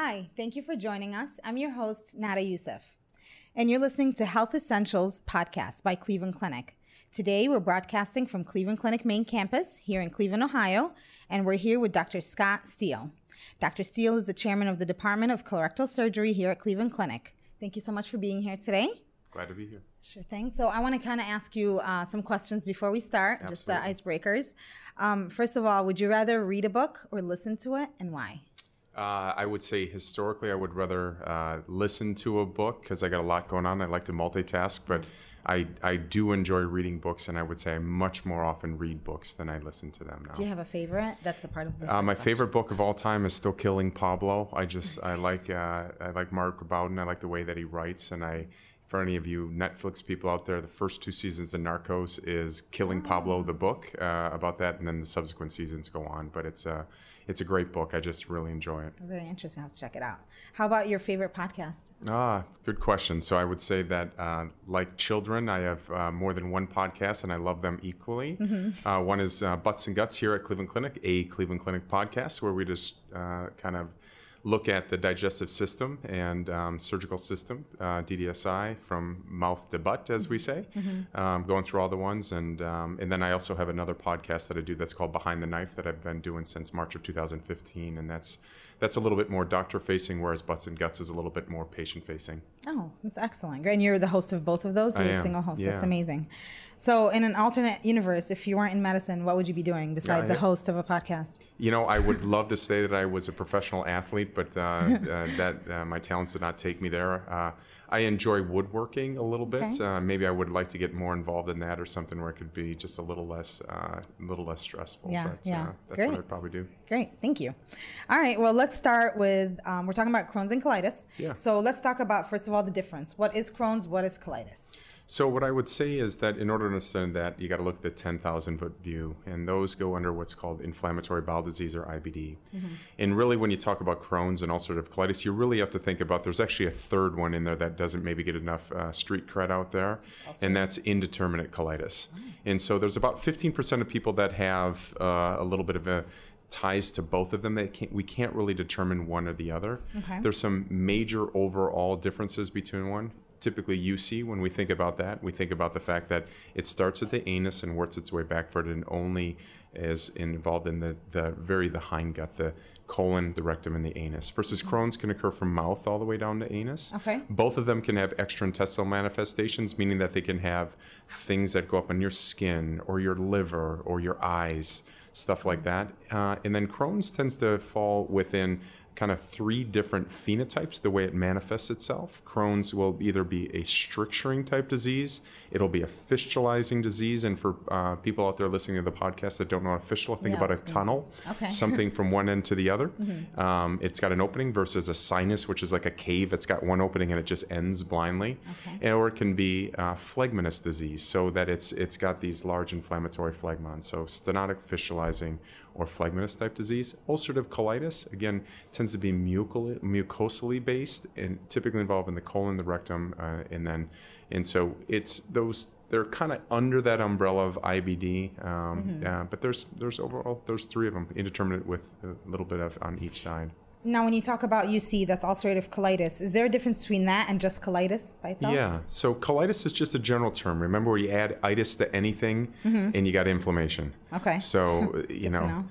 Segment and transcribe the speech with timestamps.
[0.00, 1.40] Hi, thank you for joining us.
[1.42, 2.96] I'm your host, Nada Youssef,
[3.56, 6.76] and you're listening to Health Essentials podcast by Cleveland Clinic.
[7.12, 10.92] Today, we're broadcasting from Cleveland Clinic main campus here in Cleveland, Ohio,
[11.28, 12.20] and we're here with Dr.
[12.20, 13.10] Scott Steele.
[13.58, 13.82] Dr.
[13.82, 17.34] Steele is the chairman of the Department of Colorectal Surgery here at Cleveland Clinic.
[17.58, 18.88] Thank you so much for being here today.
[19.32, 19.82] Glad to be here.
[20.00, 20.52] Sure thing.
[20.52, 23.68] So, I want to kind of ask you uh, some questions before we start, just
[23.68, 24.54] uh, icebreakers.
[24.96, 28.12] Um, first of all, would you rather read a book or listen to it, and
[28.12, 28.42] why?
[28.98, 33.08] Uh, I would say historically, I would rather uh, listen to a book because I
[33.08, 33.80] got a lot going on.
[33.80, 35.04] I like to multitask, but
[35.46, 39.04] I, I do enjoy reading books, and I would say I much more often read
[39.04, 40.34] books than I listen to them now.
[40.34, 41.14] Do you have a favorite?
[41.22, 41.94] That's a part of the.
[41.94, 44.48] Uh, my favorite book of all time is still Killing Pablo.
[44.52, 46.98] I just I like uh, I like Mark Bowden.
[46.98, 48.46] I like the way that he writes, and I.
[48.88, 52.62] For any of you Netflix people out there, the first two seasons of Narcos is
[52.62, 56.30] Killing Pablo, the book uh, about that, and then the subsequent seasons go on.
[56.30, 56.86] But it's a
[57.26, 57.92] it's a great book.
[57.92, 58.94] I just really enjoy it.
[59.02, 59.62] Very interesting.
[59.62, 60.20] I'll have to check it out.
[60.54, 61.92] How about your favorite podcast?
[62.08, 63.20] Ah, good question.
[63.20, 67.24] So I would say that, uh, like children, I have uh, more than one podcast,
[67.24, 68.38] and I love them equally.
[68.86, 72.40] Uh, one is uh, Butts and Guts here at Cleveland Clinic, a Cleveland Clinic podcast,
[72.40, 73.88] where we just uh, kind of
[74.48, 80.08] look at the digestive system and um, surgical system, uh, DDSI, from mouth to butt,
[80.08, 80.64] as we say,
[81.14, 82.32] um, going through all the ones.
[82.32, 85.42] And um, and then I also have another podcast that I do that's called Behind
[85.42, 88.38] the Knife that I've been doing since March of 2015, and that's
[88.78, 91.48] that's a little bit more doctor facing, whereas Butts and Guts is a little bit
[91.48, 92.40] more patient facing.
[92.66, 93.66] Oh, that's excellent.
[93.66, 94.96] And you're the host of both of those?
[94.96, 95.62] I You're a am, single host.
[95.64, 96.28] That's amazing.
[96.80, 99.94] So, in an alternate universe, if you weren't in medicine, what would you be doing
[99.96, 101.38] besides Yeah, a I- host of a podcast?
[101.58, 104.60] You know, I would love to say that I was a professional athlete, but uh,
[104.60, 107.28] uh, that uh, my talents did not take me there.
[107.28, 107.50] Uh,
[107.88, 109.62] I enjoy woodworking a little bit.
[109.74, 109.84] Okay.
[109.84, 112.36] Uh, maybe I would like to get more involved in that, or something where it
[112.36, 115.10] could be just a little less, uh, a little less stressful.
[115.10, 115.62] Yeah, but, yeah.
[115.62, 116.10] Uh, that's Great.
[116.10, 116.68] what I'd probably do.
[116.86, 117.10] Great.
[117.20, 117.54] Thank you.
[118.08, 118.38] All right.
[118.38, 121.06] Well, let's start with um, we're talking about Crohn's and colitis.
[121.16, 121.34] Yeah.
[121.34, 123.18] So, let's talk about, first of all, the difference.
[123.18, 123.88] What is Crohn's?
[123.88, 124.68] What is colitis?
[125.10, 127.62] So what I would say is that in order to understand that, you got to
[127.62, 131.74] look at the 10,000 foot view, and those go under what's called inflammatory bowel disease
[131.74, 132.36] or IBD.
[132.98, 136.02] And really, when you talk about Crohn's and ulcerative colitis, you really have to think
[136.02, 139.26] about there's actually a third one in there that doesn't maybe get enough uh, street
[139.26, 139.98] cred out there,
[140.42, 142.08] and that's indeterminate colitis.
[142.44, 146.04] And so there's about 15% of people that have uh, a little bit of a
[146.50, 149.80] ties to both of them that can't, we can't really determine one or the other.
[149.96, 150.20] Okay.
[150.20, 153.12] There's some major overall differences between one.
[153.40, 157.02] Typically, UC, when we think about that, we think about the fact that it starts
[157.02, 159.36] at the anus and works its way backward and only
[159.74, 162.52] is involved in the, the very the hindgut, the
[162.88, 164.30] colon, the rectum, and the anus.
[164.30, 166.92] Versus Crohn's can occur from mouth all the way down to anus.
[166.96, 167.20] Okay.
[167.30, 170.74] Both of them can have extraintestinal manifestations, meaning that they can have
[171.08, 174.82] things that go up on your skin or your liver or your eyes,
[175.12, 175.92] stuff like that.
[176.10, 178.60] Uh, and then Crohn's tends to fall within
[178.98, 182.20] kind of three different phenotypes the way it manifests itself.
[182.24, 185.20] Crohn's will either be a stricturing type disease,
[185.52, 187.22] it'll be a fistulizing disease.
[187.22, 190.16] And for uh, people out there listening to the podcast that don't know a fistula,
[190.16, 191.48] think Yeah, about a tunnel, Okay.
[191.48, 192.90] something from one end to the other.
[193.36, 196.32] Um, it's got an opening versus a sinus, which is like a cave.
[196.32, 198.38] It's got one opening and it just ends blindly.
[198.76, 198.90] Okay.
[198.90, 203.32] Or it can be uh, phlegmonous disease, so that it's it's got these large inflammatory
[203.32, 203.84] phlegmons.
[203.84, 205.38] So stenotic fistulizing
[205.74, 206.96] or phlegmonous type disease.
[207.08, 208.42] Ulcerative colitis again
[208.72, 213.42] tends to be mucal- mucosally based and typically involved in the colon, the rectum, uh,
[213.50, 213.88] and then
[214.30, 215.68] and so it's those.
[215.90, 220.66] They're kind of under that umbrella of IBD, um, uh, but there's there's overall there's
[220.66, 223.50] three of them, indeterminate with a little bit of on each side.
[223.84, 226.20] Now, when you talk about UC, that's ulcerative colitis.
[226.20, 228.52] Is there a difference between that and just colitis by itself?
[228.52, 228.80] Yeah.
[228.86, 230.60] So colitis is just a general term.
[230.60, 233.94] Remember, where you add itis to anything, and you got inflammation.
[234.12, 234.40] Okay.
[234.40, 235.64] So you know, know.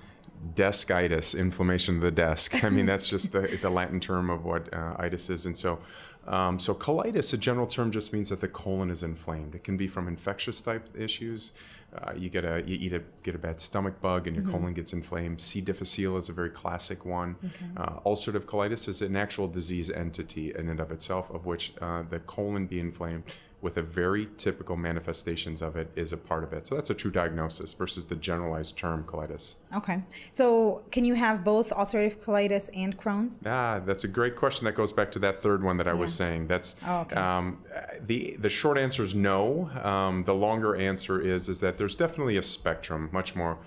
[0.56, 2.64] Descitis, inflammation of the desk.
[2.64, 5.46] I mean, that's just the, the Latin term of what uh, itis is.
[5.46, 5.80] And so,
[6.28, 9.56] um, so colitis, a general term, just means that the colon is inflamed.
[9.56, 11.52] It can be from infectious type issues.
[11.96, 14.74] Uh, you get a you eat a get a bad stomach bug and your colon
[14.74, 15.40] gets inflamed.
[15.40, 15.62] C.
[15.62, 17.38] difficile is a very classic one.
[17.78, 22.04] Uh, ulcerative colitis is an actual disease entity in and of itself, of which uh,
[22.10, 23.24] the colon be inflamed
[23.60, 26.68] with a very typical manifestations of it is a part of it.
[26.68, 29.56] So that's a true diagnosis versus the generalized term colitis.
[29.76, 30.04] Okay.
[30.32, 33.40] So, can you have both ulcerative colitis and Crohn's?
[33.46, 34.66] Ah, that's a great question.
[34.66, 36.48] That goes back to that third one that I was saying.
[36.48, 37.16] That's Oh, okay.
[37.16, 37.64] um,
[38.06, 39.70] the the short answer is no.
[39.84, 43.58] Um, the longer answer is is that there's definitely a spectrum, much more.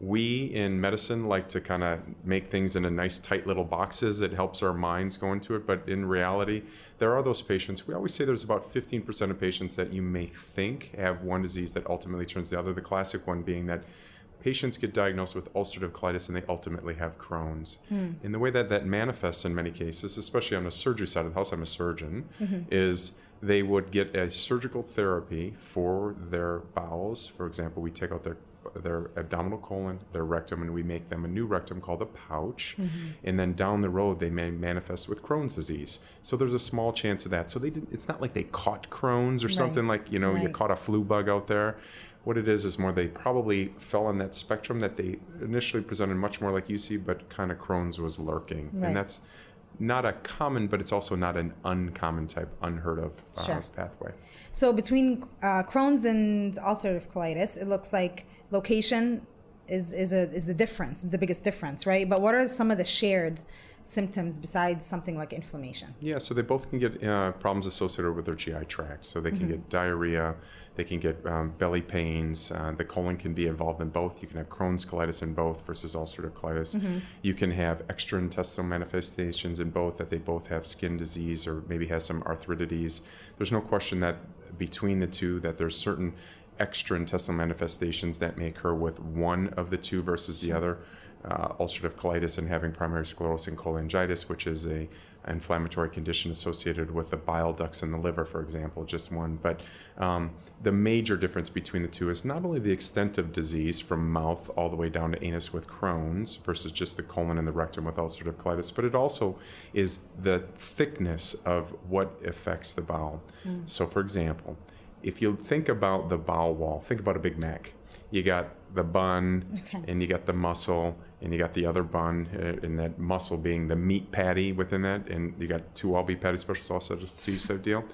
[0.00, 4.22] We in medicine like to kind of make things into nice, tight little boxes.
[4.22, 5.66] It helps our minds go into it.
[5.66, 6.62] But in reality,
[6.98, 7.86] there are those patients.
[7.86, 11.72] We always say there's about 15% of patients that you may think have one disease
[11.74, 12.72] that ultimately turns the other.
[12.72, 13.84] The classic one being that
[14.40, 17.78] patients get diagnosed with ulcerative colitis and they ultimately have Crohn's.
[17.88, 18.12] Hmm.
[18.22, 21.34] In the way that that manifests in many cases, especially on the surgery side of
[21.34, 22.62] the house, I'm a surgeon, mm-hmm.
[22.70, 23.12] is
[23.42, 27.26] they would get a surgical therapy for their bowels.
[27.26, 28.36] For example, we take out their
[28.74, 32.76] their abdominal colon, their rectum, and we make them a new rectum called a pouch.
[33.24, 36.00] And then down the road, they may manifest with Crohn's disease.
[36.22, 37.50] So there's a small chance of that.
[37.50, 40.48] So they didn't, it's not like they caught Crohn's or something like you know you
[40.48, 41.76] caught a flu bug out there.
[42.24, 46.16] What it is is more they probably fell on that spectrum that they initially presented
[46.16, 48.88] much more like UC, but kind of Crohn's was lurking, Right.
[48.88, 49.22] and that's
[49.78, 53.64] not a common, but it's also not an uncommon type, unheard of uh, Sure.
[53.74, 54.12] pathway.
[54.50, 59.26] So between uh, Crohn's and ulcerative colitis, it looks like location
[59.68, 62.08] is is a is the difference, the biggest difference, right?
[62.08, 63.42] But what are some of the shared
[63.84, 65.94] symptoms besides something like inflammation?
[66.00, 69.06] Yeah, so they both can get uh, problems associated with their GI tract.
[69.06, 70.36] So they can get diarrhea,
[70.76, 72.52] they can get um, belly pains.
[72.52, 74.22] Uh, the colon can be involved in both.
[74.22, 77.00] You can have Crohn's colitis in both versus ulcerative colitis.
[77.22, 81.86] You can have extraintestinal manifestations in both, that they both have skin disease or maybe
[81.88, 83.00] has some arthritides.
[83.38, 84.16] There's no question that
[84.58, 86.14] between the two, that there's certain
[86.60, 90.78] extraintestinal manifestations that may occur with one of the two versus the other.
[91.22, 94.88] Uh, ulcerative colitis and having primary sclerosing cholangitis, which is a
[95.28, 99.38] inflammatory condition associated with the bile ducts in the liver, for example, just one.
[99.42, 99.60] But
[99.98, 100.30] um,
[100.62, 104.50] the major difference between the two is not only the extent of disease from mouth
[104.56, 107.84] all the way down to anus with Crohn's versus just the colon and the rectum
[107.84, 109.38] with ulcerative colitis, but it also
[109.74, 113.22] is the thickness of what affects the bowel.
[113.66, 114.56] So, for example,
[115.02, 117.72] if you think about the bowel wall, think about a Big Mac.
[118.10, 119.82] You got the bun, Okay.
[119.88, 123.36] and you got the muscle, and you got the other bun, uh, and that muscle
[123.36, 126.88] being the meat patty within that, and you got two all beef patty special sauce,
[127.00, 127.84] just two type deal.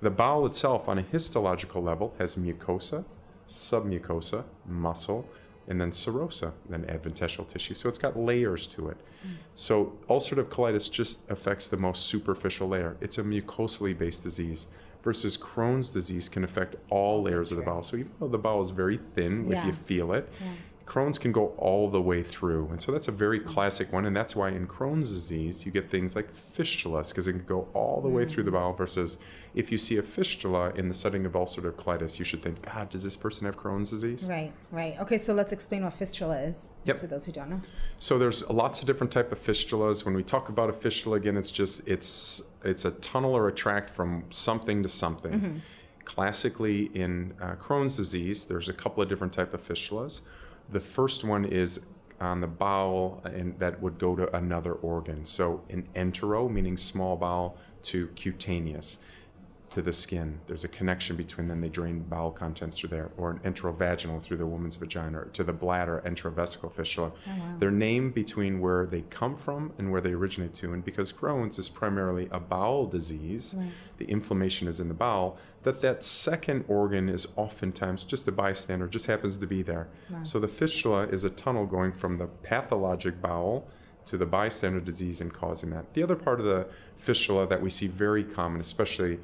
[0.00, 3.04] The bowel itself, on a histological level, has mucosa,
[3.48, 5.28] submucosa, muscle,
[5.68, 7.74] and then serosa, then adventitial tissue.
[7.74, 8.96] So it's got layers to it.
[9.54, 12.96] So ulcerative colitis just affects the most superficial layer.
[13.00, 14.66] It's a mucosally based disease
[15.02, 17.82] versus Crohn's disease can affect all layers of the bowel.
[17.82, 20.28] So even though the bowel is very thin, if you feel it,
[20.90, 22.66] Crohn's can go all the way through.
[22.70, 24.06] And so that's a very classic one.
[24.06, 27.68] And that's why in Crohn's disease, you get things like fistulas, because it can go
[27.74, 28.72] all the way through the bowel.
[28.72, 29.16] Versus
[29.54, 32.90] if you see a fistula in the setting of ulcerative colitis, you should think, God,
[32.90, 34.26] does this person have Crohn's disease?
[34.28, 34.98] Right, right.
[34.98, 36.96] Okay, so let's explain what fistula is Yep.
[36.98, 37.60] to those who don't know.
[38.00, 40.04] So there's lots of different type of fistulas.
[40.04, 43.52] When we talk about a fistula, again, it's just it's it's a tunnel or a
[43.52, 45.62] tract from something to something.
[46.04, 50.22] Classically, in uh, Crohn's disease, there's a couple of different type of fistulas.
[50.70, 51.80] The first one is
[52.20, 55.24] on the bowel, and that would go to another organ.
[55.24, 58.98] So an entero, meaning small bowel, to cutaneous
[59.70, 60.40] to the skin.
[60.48, 61.60] There's a connection between them.
[61.60, 65.44] They drain bowel contents through there, or an enterovaginal through the woman's vagina, or to
[65.44, 67.12] the bladder, enterovesical fistula.
[67.28, 67.30] Oh,
[67.60, 70.72] They're named between where they come from and where they originate to.
[70.72, 73.54] And because Crohn's is primarily a bowel disease,
[73.98, 75.38] the inflammation is in the bowel.
[75.62, 79.88] That that second organ is oftentimes just a bystander, just happens to be there.
[80.24, 83.68] So the fistula is a tunnel going from the pathologic bowel
[84.06, 85.94] to the bystander disease and causing that.
[85.94, 89.20] The other part of the fistula that we see very common, especially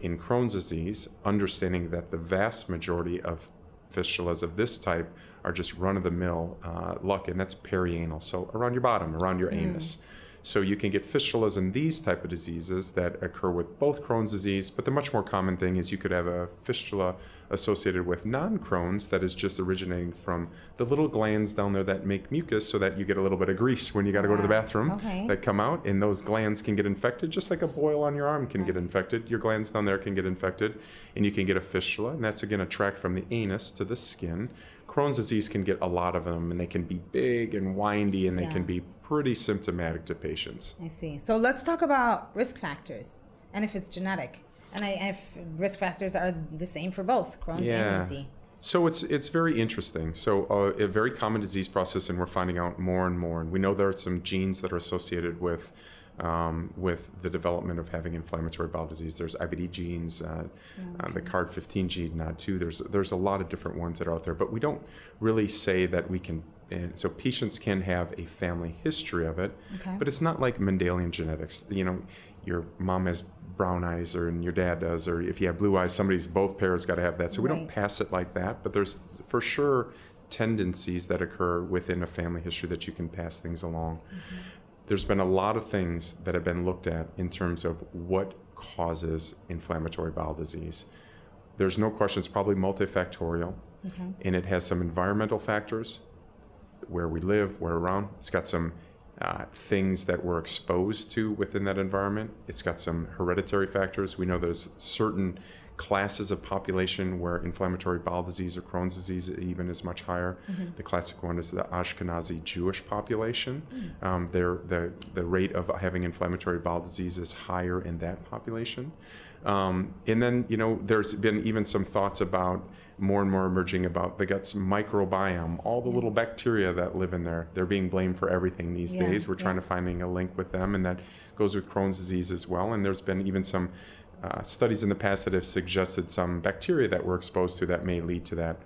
[0.00, 3.50] in Crohn's disease, understanding that the vast majority of
[3.92, 5.10] fistulas of this type
[5.44, 9.14] are just run of the mill uh, luck, and that's perianal, so around your bottom,
[9.16, 9.98] around your anus.
[10.46, 14.30] So you can get fistulas in these type of diseases that occur with both Crohn's
[14.30, 17.16] disease, but the much more common thing is you could have a fistula
[17.50, 22.30] associated with non-Crohn's that is just originating from the little glands down there that make
[22.30, 24.36] mucus, so that you get a little bit of grease when you got to go
[24.36, 24.92] to the ah, bathroom.
[24.92, 25.26] Okay.
[25.26, 28.28] That come out, and those glands can get infected, just like a boil on your
[28.28, 29.28] arm can get infected.
[29.28, 30.78] Your glands down there can get infected,
[31.16, 33.84] and you can get a fistula, and that's again a tract from the anus to
[33.84, 34.48] the skin.
[34.96, 38.26] Crohn's disease can get a lot of them, and they can be big and windy,
[38.26, 38.52] and they Yeah.
[38.52, 40.74] can be pretty symptomatic to patients.
[40.82, 41.18] I see.
[41.18, 43.20] So let's talk about risk factors
[43.52, 44.40] and if it's genetic.
[44.72, 48.26] And I, if risk factors are the same for both Crohn's and UC.
[48.60, 50.12] So it's it's very interesting.
[50.14, 53.40] So uh, a very common disease process, and we're finding out more and more.
[53.40, 55.70] And we know there are some genes that are associated with
[56.20, 59.18] um, with the development of having inflammatory bowel disease.
[59.18, 60.44] There's IBD genes, uh,
[61.00, 62.58] uh, the CARD15 gene, NOD2.
[62.58, 64.82] There's there's a lot of different ones that are out there, but we don't
[65.20, 66.42] really say that we can.
[66.70, 69.94] And so patients can have a family history of it, Okay.
[69.98, 71.64] but it's not like Mendelian genetics.
[71.70, 72.02] You know,
[72.44, 73.22] your mom has
[73.56, 76.58] brown eyes or and your dad does or if you have blue eyes somebody's both
[76.58, 79.40] pairs got to have that so we don't pass it like that but there's for
[79.40, 79.94] sure
[80.28, 83.98] tendencies that occur within a family history that you can pass things along
[84.86, 88.34] there's been a lot of things that have been looked at in terms of what
[88.54, 90.86] causes inflammatory bowel disease
[91.56, 93.54] there's no question it's probably multifactorial
[93.86, 94.02] Okay.
[94.22, 96.00] and it has some environmental factors
[96.88, 98.08] where we live, where we're around.
[98.16, 98.72] It's got some
[99.20, 102.32] uh, things that we're exposed to within that environment.
[102.48, 104.18] It's got some hereditary factors.
[104.18, 105.38] We know there's certain
[105.76, 110.36] classes of population where inflammatory bowel disease or Crohn's disease even is much higher.
[110.76, 113.62] The classic one is the Ashkenazi Jewish population.
[114.02, 118.92] Um, their, the, the rate of having inflammatory bowel disease is higher in that population.
[119.44, 122.68] Um, and then, you know, there's been even some thoughts about
[122.98, 127.24] more and more emerging about the gut's microbiome, all the little bacteria that live in
[127.24, 127.46] there.
[127.54, 129.28] They're being blamed for everything these Yeah, days.
[129.28, 129.42] We're yeah.
[129.42, 131.00] trying to finding a link with them, and that
[131.36, 132.72] goes with Crohn's disease as well.
[132.72, 133.68] And there's been even some
[134.26, 137.84] uh, studies in the past that have suggested some bacteria that we're exposed to that
[137.84, 138.56] may lead to that.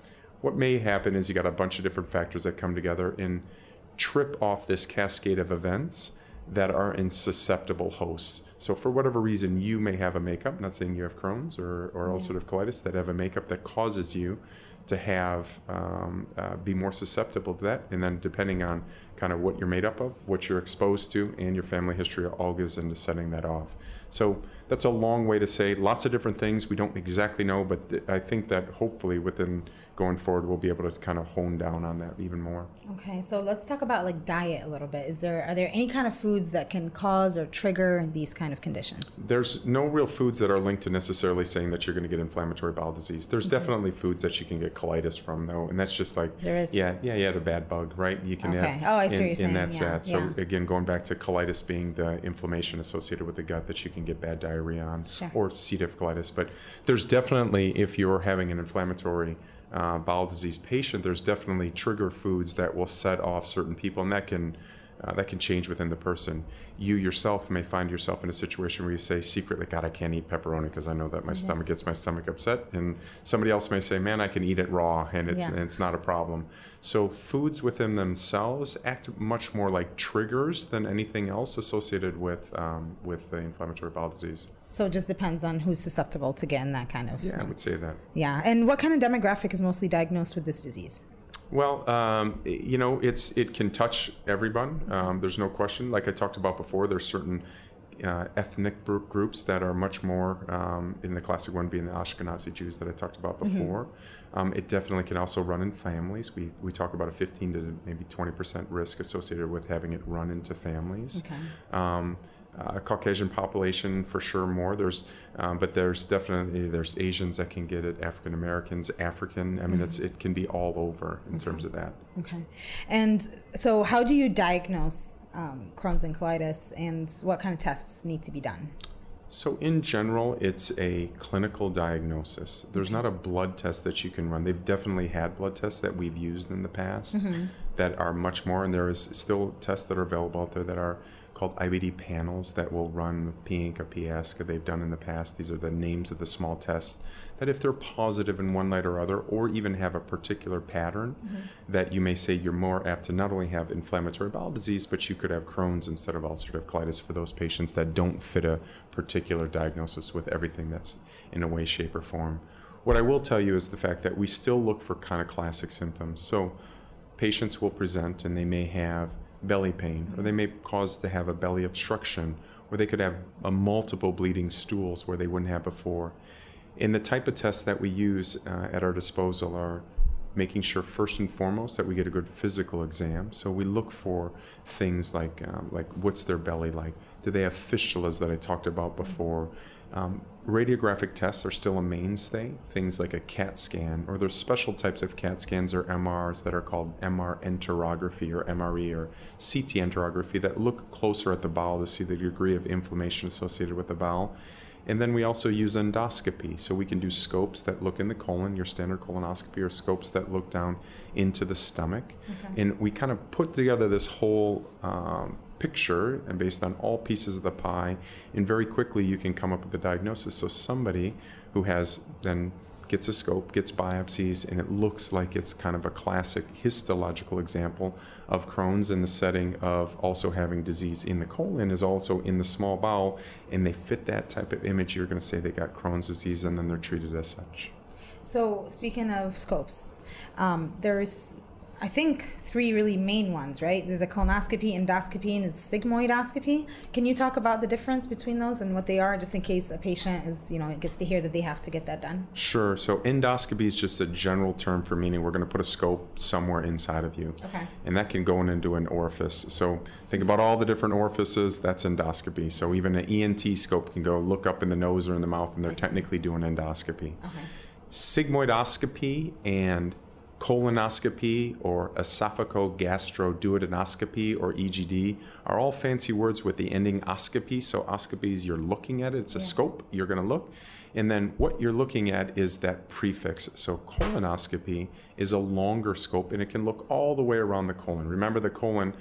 [0.40, 3.43] What may happen is you got a bunch of different factors that come together and
[3.97, 6.12] trip off this cascade of events
[6.49, 8.43] that are in susceptible hosts.
[8.59, 11.90] So for whatever reason, you may have a makeup, not saying you have Crohn's or,
[11.95, 14.38] or ulcerative colitis, that have a makeup that causes you
[14.87, 17.83] to have, um, uh, be more susceptible to that.
[17.91, 18.85] And then depending on
[19.17, 22.27] kind of what you're made up of, what you're exposed to, and your family history
[22.27, 23.77] all goes into setting that off.
[24.09, 27.65] So that's a long way to say lots of different things we don't exactly know,
[27.65, 29.65] but th- I think that hopefully within
[29.97, 32.67] going forward, we'll be able to kind of hone down on that even more.
[32.93, 35.07] Okay, so let's talk about like diet a little bit.
[35.07, 38.53] Is there are there any kind of foods that can cause or trigger these kind
[38.53, 39.17] of conditions?
[39.27, 42.19] There's no real foods that are linked to necessarily saying that you're going to get
[42.19, 43.27] inflammatory bowel disease.
[43.27, 46.57] There's definitely foods that you can get colitis from, though, and that's just like There
[46.57, 46.75] is?
[46.75, 48.23] yeah, yeah, you had a bad bug, right?
[48.25, 48.67] You can Okay.
[48.79, 49.47] have, Oh, I see what and, you're saying.
[49.49, 50.07] and that's Yeah, that.
[50.07, 50.31] So yeah.
[50.43, 54.05] again, going back to colitis being the inflammation associated with the gut that you can
[54.05, 55.31] get bad diarrhea on, Sure.
[55.35, 55.77] or C.
[55.77, 56.33] diff colitis.
[56.35, 56.49] But
[56.87, 59.37] there's definitely, if you're having an inflammatory
[59.73, 64.12] uh, bowel disease patient, there's definitely trigger foods that will set off certain people, and
[64.12, 64.57] that can
[65.02, 66.45] uh, that can change within the person.
[66.78, 70.14] You yourself may find yourself in a situation where you say secretly, God, I can't
[70.14, 72.66] eat pepperoni because I know that my stomach gets my stomach upset.
[72.73, 75.49] And somebody else may say, man, I can eat it raw and it's, Yeah.
[75.49, 76.47] and it's not a problem.
[76.80, 82.97] So foods within themselves act much more like triggers than anything else associated with, um,
[83.04, 84.49] with the inflammatory bowel disease.
[84.71, 87.23] So it just depends on who's susceptible to getting that kind of.
[87.25, 87.97] Yeah, I would say that.
[88.14, 91.02] Yeah, and what kind of demographic is mostly diagnosed with this disease?
[91.50, 94.83] Well, um, you know, it's it can touch everyone.
[94.90, 95.90] Um, there's no question.
[95.90, 97.42] Like I talked about before, there's certain
[98.04, 101.92] uh, ethnic gr- groups that are much more um, in the classic one being the
[101.92, 103.88] Ashkenazi Jews that I talked about before.
[104.33, 106.37] Um, it definitely can also run in families.
[106.37, 110.02] We we talk about a 15 to maybe 20 percent risk associated with having it
[110.07, 111.23] run into families.
[111.26, 111.35] Okay.
[111.73, 112.16] Um,
[112.59, 114.76] uh, Caucasian population for sure more.
[114.76, 115.04] There's,
[115.37, 119.61] um, but there's definitely there's Asians that can get it, African Americans, African.
[119.61, 121.92] I mean, it's it can be all over in terms of that.
[122.19, 122.45] Okay,
[122.88, 128.04] and so how do you diagnose um, Crohn's and colitis, and what kind of tests
[128.04, 128.71] need to be done?
[129.28, 132.66] So in general, it's a clinical diagnosis.
[132.73, 134.42] There's not a blood test that you can run.
[134.42, 137.25] They've definitely had blood tests that we've used in the past
[137.76, 140.78] that are much more, and there is still tests that are available out there that
[140.78, 140.99] are
[141.41, 144.47] called IBD panels that will run the pANCA, PIASCA.
[144.47, 145.39] They've done in the past.
[145.39, 147.03] These are the names of the small tests
[147.39, 151.17] that, if they're positive in one light or other, or even have a particular pattern,
[151.17, 151.37] mm-hmm.
[151.67, 155.09] that you may say you're more apt to not only have inflammatory bowel disease, but
[155.09, 158.61] you could have Crohn's instead of ulcerative colitis for those patients that don't fit a
[158.91, 160.99] particular diagnosis with everything that's
[161.33, 162.41] in a way, shape, or form.
[162.85, 165.29] What I will tell you is the fact that we still look for kind of
[165.29, 166.21] classic symptoms.
[166.21, 166.53] So
[167.17, 171.29] patients will present and they may have belly pain, or they may cause to have
[171.29, 172.37] a belly obstruction,
[172.71, 176.13] or they could have a multiple bleeding stools where they wouldn't have before.
[176.79, 179.83] And the type of tests that we use uh, at our disposal are
[180.35, 183.33] making sure first and foremost that we get a good physical exam.
[183.33, 184.33] So we look for
[184.65, 186.95] things like um, like what's their belly like?
[187.23, 189.49] Do they have fistulas that I talked about before?
[189.93, 192.52] Um, radiographic tests are still a mainstay.
[192.69, 196.54] Things like a CAT scan, or there's special types of CAT scans or MRs that
[196.54, 199.07] are called MR enterography or MRE or
[199.38, 203.75] CT enterography that look closer at the bowel to see the degree of inflammation associated
[203.75, 204.37] with the bowel.
[204.87, 206.59] And then we also use endoscopy.
[206.59, 210.11] So we can do scopes that look in the colon, your standard colonoscopy, or scopes
[210.11, 210.78] that look down
[211.14, 212.14] into the stomach.
[212.57, 217.37] And we kind of put together this whole um, picture and based on all pieces
[217.37, 217.97] of the pie.
[218.35, 220.35] And very quickly you can come up with a diagnosis.
[220.35, 221.14] So somebody
[221.55, 222.50] who has then
[222.90, 227.38] gets a scope, gets biopsies, and it looks like it's kind of a classic histological
[227.38, 227.97] example
[228.29, 232.38] of Crohn's in the setting of also having disease in the colon is also in
[232.38, 233.21] the small bowel,
[233.52, 236.45] and they fit that type of image, you're going to say they got Crohn's disease,
[236.45, 237.71] and then they're treated as such.
[238.23, 239.95] So, speaking of scopes,
[240.37, 241.35] um, there's
[241.83, 243.87] I think three really main ones, right?
[243.87, 246.67] There's a colonoscopy, endoscopy, and a sigmoidoscopy.
[246.93, 249.71] Can you talk about the difference between those and what they are, just in case
[249.71, 252.27] a patient is, you know, gets to hear that they have to get that done?
[252.35, 252.77] Sure.
[252.77, 256.19] So endoscopy is just a general term for meaning we're going to put a scope
[256.19, 257.67] somewhere inside of you, okay.
[257.87, 259.47] and that can go into an orifice.
[259.49, 261.61] So think about all the different orifices.
[261.61, 262.53] That's endoscopy.
[262.53, 265.27] So even an ENT scope can go look up in the nose or in the
[265.27, 267.15] mouth, and they're technically doing endoscopy.
[267.25, 267.45] Okay.
[267.91, 269.95] Sigmoidoscopy and
[270.41, 275.17] colonoscopy or esophagogastroduodenoscopy or EGD
[275.47, 277.63] are all fancy words with the ending oscopy.
[277.63, 279.45] So oscopy is you're looking at it, it's a Yeah.
[279.45, 280.51] scope, you're going to look.
[280.95, 283.49] And then what you're looking at is that prefix.
[283.55, 287.75] So colonoscopy is a longer scope and it can look all the way around the
[287.75, 288.09] colon.
[288.09, 288.95] Remember, the colon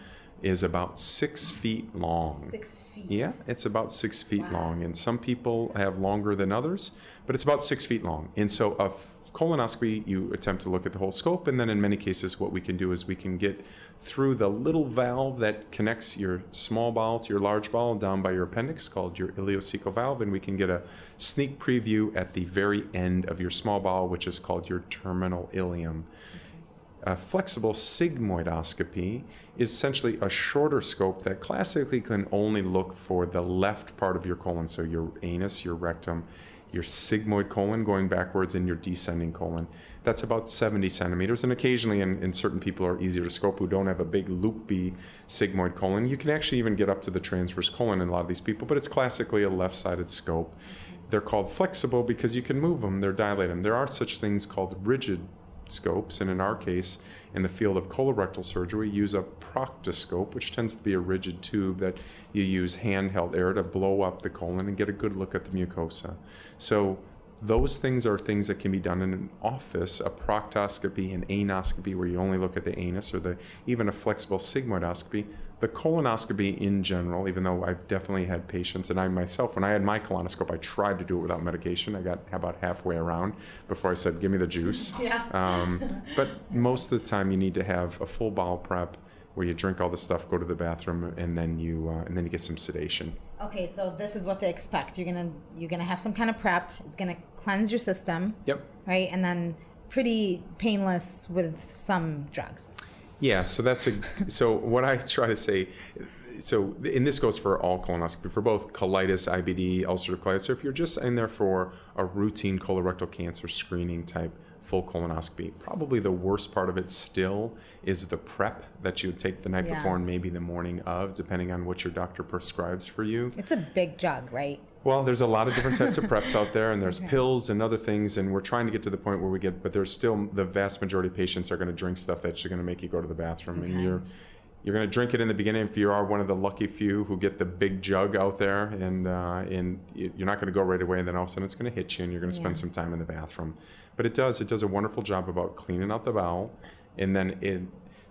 [0.44, 2.48] is about six feet long.
[2.52, 3.06] Six feet.
[3.10, 4.62] Yeah, it's about six feet Wow.
[4.62, 6.92] long, and some people have longer than others,
[7.26, 8.30] but it's about six feet long.
[8.38, 8.92] And so, a
[9.34, 12.52] colonoscopy, you attempt to look at the whole scope, and then in many cases, what
[12.52, 13.66] we can do is we can get
[14.00, 18.32] through the little valve that connects your small bowel to your large bowel down by
[18.32, 20.82] your appendix, called your ileocecal valve, and we can get a
[21.18, 25.50] sneak preview at the very end of your small bowel, which is called your terminal
[25.54, 26.04] ileum.
[27.04, 29.24] A flexible sigmoidoscopy
[29.58, 34.26] is essentially a shorter scope that classically can only look for the left part of
[34.26, 36.26] your colon, so your anus, your rectum,
[36.72, 39.68] your sigmoid colon going backwards, and your descending colon.
[40.04, 43.68] That's about 70 centimeters, and occasionally, in, in certain people are easier to scope who
[43.68, 44.94] don't have a big loopy
[45.28, 46.08] sigmoid colon.
[46.08, 48.42] You can actually even get up to the transverse colon in a lot of these
[48.42, 50.56] people, but it's classically a left-sided scope.
[51.10, 53.64] They're called flexible because you can move them, they're dilate them.
[53.64, 55.22] There are such things called rigid
[55.72, 57.00] scopes, and in our case,
[57.34, 61.42] in the field of colorectal surgery, use a proctoscope, which tends to be a rigid
[61.42, 61.98] tube that
[62.34, 65.46] you use handheld air to blow up the colon and get a good look at
[65.46, 66.16] the mucosa.
[66.58, 67.00] So
[67.42, 71.96] those things are things that can be done in an office, a proctoscopy, an anoscopy,
[71.96, 75.26] where you only look at the anus, or the even a flexible sigmoidoscopy.
[75.60, 79.72] The colonoscopy in general, even though I've definitely had patients, and I myself, when I
[79.72, 81.96] had my colonoscope, I tried to do it without medication.
[81.96, 83.34] I got about halfway around
[83.68, 85.24] before I said, "Give me the juice." Yeah.
[85.32, 85.82] Um,
[86.16, 88.96] but most of the time, you need to have a full bowel prep
[89.36, 92.16] where you drink all the stuff, go to the bathroom, and then you uh, and
[92.16, 93.14] then you get some sedation.
[93.42, 94.98] Okay, so this is what to expect.
[94.98, 96.72] You're gonna you're gonna have some kind of prep.
[96.86, 98.62] It's gonna cleanse your system, Yep.
[98.88, 99.10] right?
[99.12, 99.56] And then
[99.90, 102.72] pretty painless with some drugs.
[103.20, 103.94] Yeah, so that's a
[104.28, 105.70] so what I try to say
[106.40, 110.44] so and this goes for all colonoscopy for both colitis, IBD, ulcerative colitis.
[110.44, 115.52] So if you're just in there for a routine colorectal cancer screening type full colonoscopy,
[115.60, 117.54] probably the worst part of it still
[117.84, 119.76] is the prep that you would take the night Yeah.
[119.76, 123.32] before and maybe the morning of, depending on what your doctor prescribes for you.
[123.38, 124.60] It's a big jug, right?
[124.84, 127.10] Well, there's a lot of different types of preps out there, and there's Okay.
[127.10, 129.62] pills and other things, and we're trying to get to the point where we get,
[129.62, 132.58] but there's still the vast majority of patients are going to drink stuff that's going
[132.60, 133.72] to make you go to the bathroom, Okay.
[133.72, 134.02] and you're
[134.62, 136.68] you're going to drink it in the beginning if you are one of the lucky
[136.68, 140.54] few who get the big jug out there, and uh, and you're not going to
[140.54, 142.12] go right away, and then all of a sudden it's going to hit you, and
[142.14, 142.62] you're going to spend Yeah.
[142.62, 143.56] some time in the bathroom.
[143.96, 146.52] But it does it does a wonderful job about cleaning out the bowel,
[146.98, 147.62] and then it.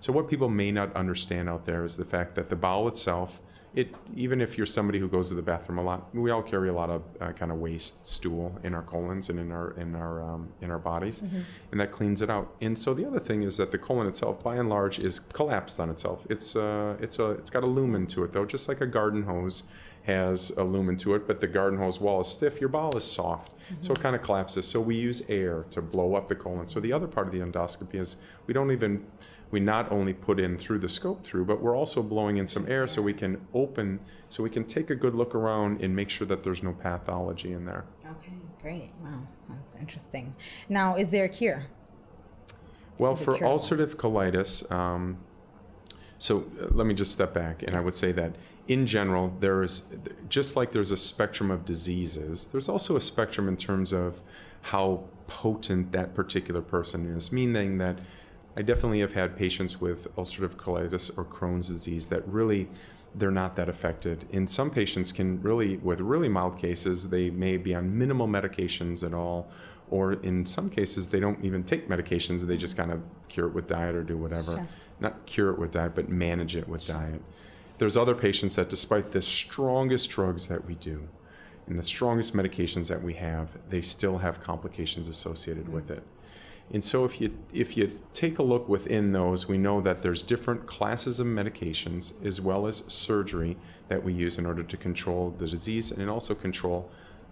[0.00, 3.40] So what people may not understand out there is the fact that the bowel itself
[3.78, 6.68] it even if you're somebody who goes to the bathroom a lot, we all carry
[6.68, 9.94] a lot of uh, kind of waste stool in our colons and in our in
[9.94, 11.22] our um, in our bodies,
[11.70, 12.52] and that cleans it out.
[12.60, 15.78] And so the other thing is that the colon itself, by and large, is collapsed
[15.78, 16.26] on itself.
[16.28, 19.22] It's uh, it's a it's got a lumen to it though, just like a garden
[19.22, 19.62] hose
[20.02, 22.58] has a lumen to it, but the garden hose wall is stiff.
[22.60, 24.66] Your bowel is soft, so it kind of collapses.
[24.66, 26.66] So we use air to blow up the colon.
[26.66, 29.04] So the other part of the endoscopy is we don't even
[29.50, 32.66] we not only put in through the scope through, but we're also blowing in some
[32.68, 36.10] air so we can open, so we can take a good look around and make
[36.10, 37.84] sure that there's no pathology in there.
[38.10, 38.90] Okay, great.
[39.02, 40.34] Wow, sounds interesting.
[40.68, 41.66] Now, is there a cure?
[42.98, 45.18] Well, for ulcerative colitis, um,
[46.18, 48.34] so uh, let me just step back, and I would say that
[48.66, 49.84] in general, there is
[50.28, 54.20] just like there's a spectrum of diseases, there's also a spectrum in terms of
[54.60, 57.98] how potent that particular person is, meaning that
[58.58, 62.68] I definitely have had patients with ulcerative colitis or Crohn's disease that really
[63.14, 64.26] they're not that affected.
[64.32, 69.06] And some patients can really, with really mild cases, they may be on minimal medications
[69.06, 69.48] at all,
[69.90, 72.40] or in some cases, they don't even take medications.
[72.40, 74.56] They just kind of cure it with diet or do whatever.
[74.56, 74.68] Sure.
[74.98, 77.22] Not cure it with diet, but manage it with diet.
[77.78, 81.08] There's other patients that, despite the strongest drugs that we do,
[81.68, 85.98] and the strongest medications that we have, they still have complications associated with mm.
[85.98, 86.02] it.
[86.72, 90.22] And so if you if you take a look within those, we know that there's
[90.22, 93.56] different classes of medications as well as surgery
[93.88, 96.90] that we use in order to control the disease and also control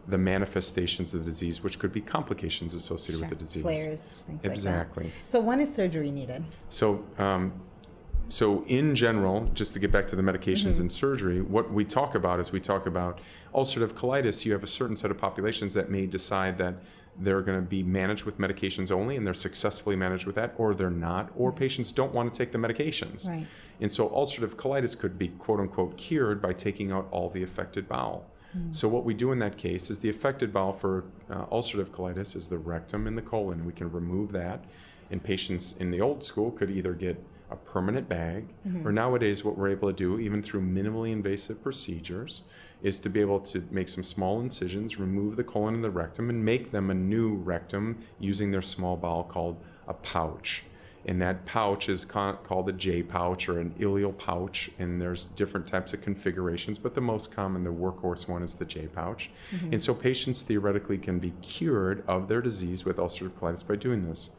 [0.09, 3.29] the manifestations of the disease, which could be complications associated sure.
[3.29, 3.63] with the disease.
[3.63, 5.05] Flares, things exactly.
[5.05, 5.31] like that.
[5.31, 6.45] So when is surgery needed?
[6.69, 7.53] So um,
[8.29, 10.83] so in general, just to get back to the medications mm-hmm.
[10.83, 13.21] and surgery, what we talk about is we talk about
[13.55, 14.45] ulcerative colitis.
[14.45, 16.75] You have a certain set of populations that may decide that
[17.19, 20.75] they're going to be managed with medications only and they're successfully managed with that or
[20.75, 21.59] they're not or mm-hmm.
[21.59, 23.47] patients don't want to take the medications right.
[23.81, 27.89] and so ulcerative colitis could be quote unquote cured by taking out all the affected
[27.89, 28.27] bowel
[28.57, 28.75] mm.
[28.75, 32.37] so what we do in that case is the affected bowel for uh, ulcerative colitis
[32.37, 34.65] is the rectum and the colon we can remove that
[35.11, 38.87] and patients in the old school could either get a permanent bag, mm-hmm.
[38.87, 42.43] or nowadays, what we're able to do, even through minimally invasive procedures,
[42.83, 46.31] is to be able to make some small incisions, remove the colon and the rectum,
[46.31, 50.63] and make them a new rectum using their small bowel called a pouch.
[51.09, 55.69] And that pouch is called a J pouch or an ileal pouch, and there's different
[55.69, 59.31] types of configurations, but the most common, the workhorse one, is the J pouch.
[59.53, 59.75] Mm-hmm.
[59.75, 64.03] And so patients theoretically can be cured of their disease with ulcerative colitis by doing
[64.03, 64.31] this.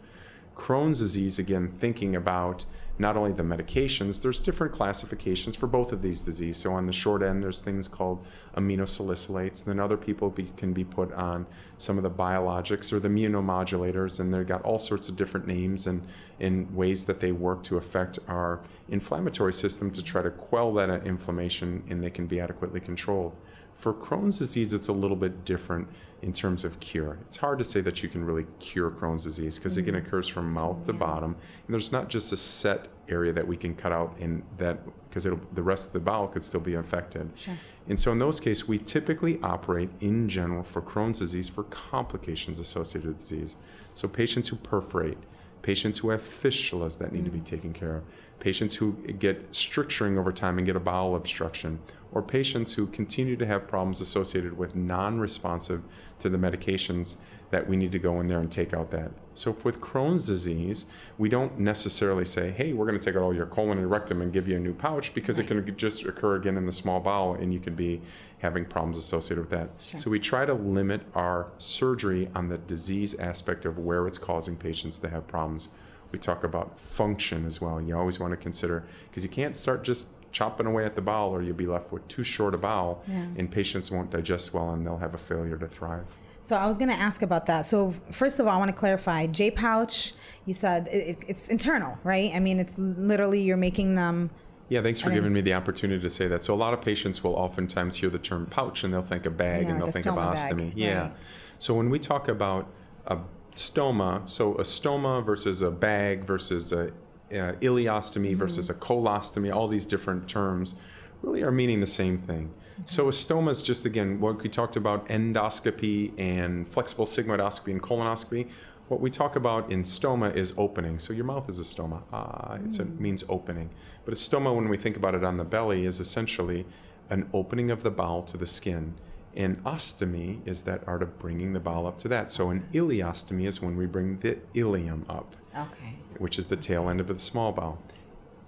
[0.56, 2.66] Crohn's disease, again, thinking about
[3.00, 6.62] not only the medications, there's different classifications for both of these diseases.
[6.62, 9.64] So on the short end, there's things called aminosalicylates.
[9.64, 11.46] Then other people be, can be put on
[11.78, 15.86] some of the biologics or the immunomodulators, and they've got all sorts of different names
[15.86, 16.02] and
[16.40, 20.90] in ways that they work to affect our inflammatory system to try to quell that
[21.06, 23.36] inflammation, and they can be adequately controlled.
[23.78, 25.88] For Crohn's disease, it's a little bit different
[26.24, 27.20] in terms of cure.
[27.28, 29.96] It's hard to say that you can really cure Crohn's disease because mm-hmm.
[29.96, 31.36] it occurs from mouth to bottom,
[31.66, 35.24] and there's not just a set area that we can cut out in that because
[35.24, 37.32] the rest of the bowel could still be affected.
[37.36, 37.54] Sure.
[37.88, 42.60] And so in those cases, we typically operate in general for Crohn's disease for complications
[42.60, 43.56] associated with disease.
[43.94, 45.20] So patients who perforate,
[45.62, 47.26] patients who have fistulas that need mm.
[47.26, 47.46] to be mm.
[47.46, 48.04] taken care of,
[48.40, 51.80] patients who get stricturing over time and get a bowel obstruction,
[52.12, 55.84] or patients who continue to have problems associated with non responsive
[56.20, 57.18] to the medications
[57.50, 59.12] that we need to go in there and take out that.
[59.34, 63.34] So, with Crohn's disease, we don't necessarily say, hey, we're going to take out all
[63.34, 65.50] your colon and rectum and give you a new pouch because right.
[65.50, 68.02] it can just occur again in the small bowel and you could be
[68.40, 69.70] having problems associated with that.
[69.90, 70.00] Sure.
[70.00, 74.56] So, we try to limit our surgery on the disease aspect of where it's causing
[74.56, 75.70] patients to have problems.
[76.12, 77.82] We talk about function as well.
[77.82, 81.32] You always want to consider because you can't start just chopping away at the bowel
[81.32, 83.26] or you'll be left with too short a bowel yeah.
[83.38, 86.06] and patients won't digest well and they'll have a failure to thrive.
[86.42, 87.66] So I was going to ask about that.
[87.66, 89.28] So first of all, I want to clarify.
[89.28, 90.14] J pouch,
[90.46, 92.32] you said it, it's internal, right?
[92.34, 94.30] I mean, it's literally you're making them.
[94.70, 96.44] Yeah, thanks for giving me the opportunity to say that.
[96.44, 99.30] So a lot of patients will oftentimes hear the term pouch and they'll think a
[99.30, 100.70] bag yeah, and they'll think of ostomy.
[100.70, 101.02] Bag, yeah.
[101.02, 101.12] Right.
[101.58, 102.70] So when we talk about
[103.06, 103.18] a
[103.52, 106.92] stoma, so a stoma versus a bag versus a
[107.32, 108.38] uh, ileostomy mm-hmm.
[108.38, 110.76] versus a colostomy, all these different terms
[111.22, 112.48] really are meaning the same thing.
[112.48, 112.84] Mm-hmm.
[112.86, 117.82] So a stoma is just again what we talked about endoscopy and flexible sigmoidoscopy and
[117.82, 118.50] colonoscopy.
[118.88, 121.00] What we talk about in stoma is opening.
[121.00, 122.04] So your mouth is a stoma.
[122.14, 122.80] Ah, mm.
[122.80, 123.70] it means opening.
[124.06, 126.66] But a stoma, when we think about it on the belly, is essentially
[127.10, 128.94] an opening of the bowel to the skin.
[129.36, 132.32] And ostomy is that art of bringing the bowel up to that.
[132.32, 135.36] So an ileostomy is when we bring the ileum up.
[135.56, 135.98] Okay.
[136.18, 137.82] Which is the tail end of the small bowel.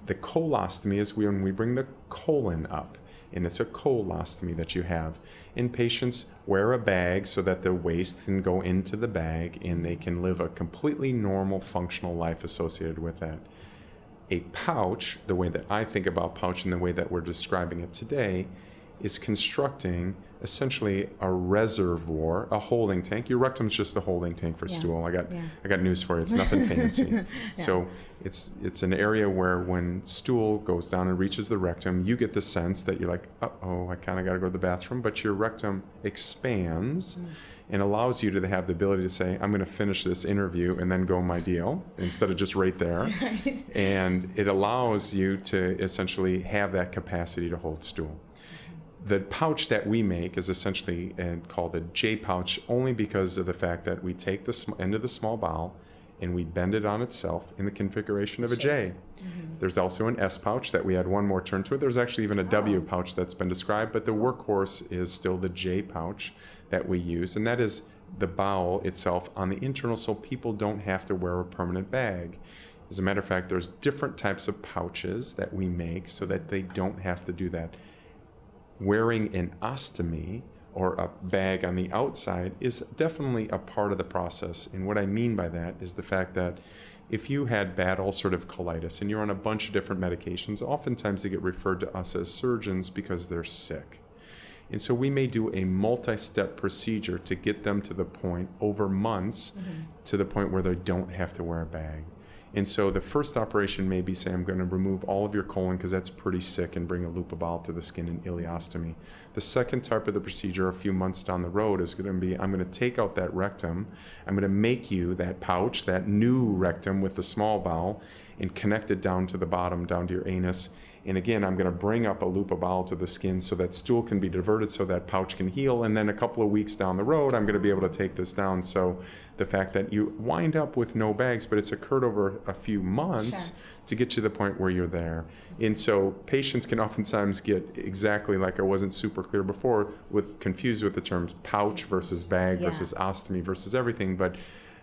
[0.06, 2.98] The colostomy is when we bring the colon up,
[3.32, 5.20] and it's a colostomy that you have.
[5.56, 9.86] And patients wear a bag so that the waste can go into the bag and
[9.86, 13.40] they can live a completely normal, functional life associated with that.
[14.32, 17.82] A pouch, the way that I think about pouch and the way that we're describing
[17.82, 18.48] it today,
[19.02, 23.30] is constructing essentially a reservoir, a holding tank.
[23.30, 24.76] Your rectum's just a holding tank for yeah.
[24.76, 25.06] stool.
[25.06, 25.42] I got yeah.
[25.64, 26.22] I got news for you.
[26.24, 27.10] It's nothing fancy.
[27.10, 27.24] yeah.
[27.58, 27.88] So
[28.24, 32.34] it's it's an area where when stool goes down and reaches the rectum, you get
[32.34, 35.02] the sense that you're like, oh, I kind of got to go to the bathroom,
[35.02, 37.16] but your rectum expands.
[37.18, 37.26] Mm.
[37.72, 40.80] And allows you to have the ability to say, I'm going to finish this interview
[40.80, 43.02] and then go my deal instead of just right there.
[43.22, 43.64] right.
[43.76, 48.20] And it allows you to essentially have that capacity to hold stool
[49.06, 53.46] the pouch that we make is essentially uh, called a J pouch only because of
[53.46, 55.76] the fact that we take the sm- end of the small bowel
[56.22, 58.94] and we bend it on itself in the configuration of a J.
[59.18, 59.60] Mm-hmm.
[59.60, 61.80] There's also an S pouch that we add one more turn to it.
[61.80, 62.82] There's actually even a W oh.
[62.82, 66.34] pouch that's been described, but the workhorse is still the J pouch
[66.70, 67.84] that we use, and that is
[68.18, 72.38] the bowel itself on the internal so people don't have to wear a permanent bag.
[72.90, 76.50] As a matter of fact, there's different types of pouches that we make so that
[76.50, 77.76] they don't have to do that
[78.80, 80.42] wearing an ostomy
[80.74, 84.68] or a bag on the outside is definitely a part of the process.
[84.68, 86.60] And what I mean by that is the fact that
[87.10, 91.24] if you had bad ulcerative colitis and you're on a bunch of different medications, oftentimes
[91.24, 94.00] they get referred to us as surgeons because they're sick.
[94.72, 98.50] And so we may do a multi step procedure to get them to the point
[98.62, 99.82] over months mm-hmm.
[100.04, 102.04] to the point where they don't have to wear a bag.
[102.54, 105.44] And so the first operation may be say, I'm going to remove all of your
[105.44, 108.24] colon because that's pretty sick and bring a loop of bowel to the skin and
[108.24, 108.96] ileostomy.
[109.34, 112.14] The second type of the procedure, a few months down the road, is going to
[112.14, 113.88] be I'm going to take out that rectum.
[114.26, 118.02] I'm going to make you that pouch, that new rectum with the small bowel,
[118.40, 120.70] and connect it down to the bottom, down to your anus
[121.06, 123.56] and again, I'm going to bring up a loop of bowel to the skin so
[123.56, 125.84] that stool can be diverted so that pouch can heal.
[125.84, 127.90] And then a couple of weeks down the road, I'm going to be able to
[127.90, 128.62] take this down.
[128.62, 129.00] So
[129.38, 132.84] the fact that you wind up with no bags, but it's occurred over a few
[132.84, 133.58] months sure.
[133.88, 135.26] to get to the point where you're there.
[135.62, 140.84] And so patients can oftentimes get exactly like I wasn't super clear before with confused
[140.84, 142.68] with the terms pouch versus bag yeah.
[142.68, 144.18] versus ostomy versus everything.
[144.18, 144.36] But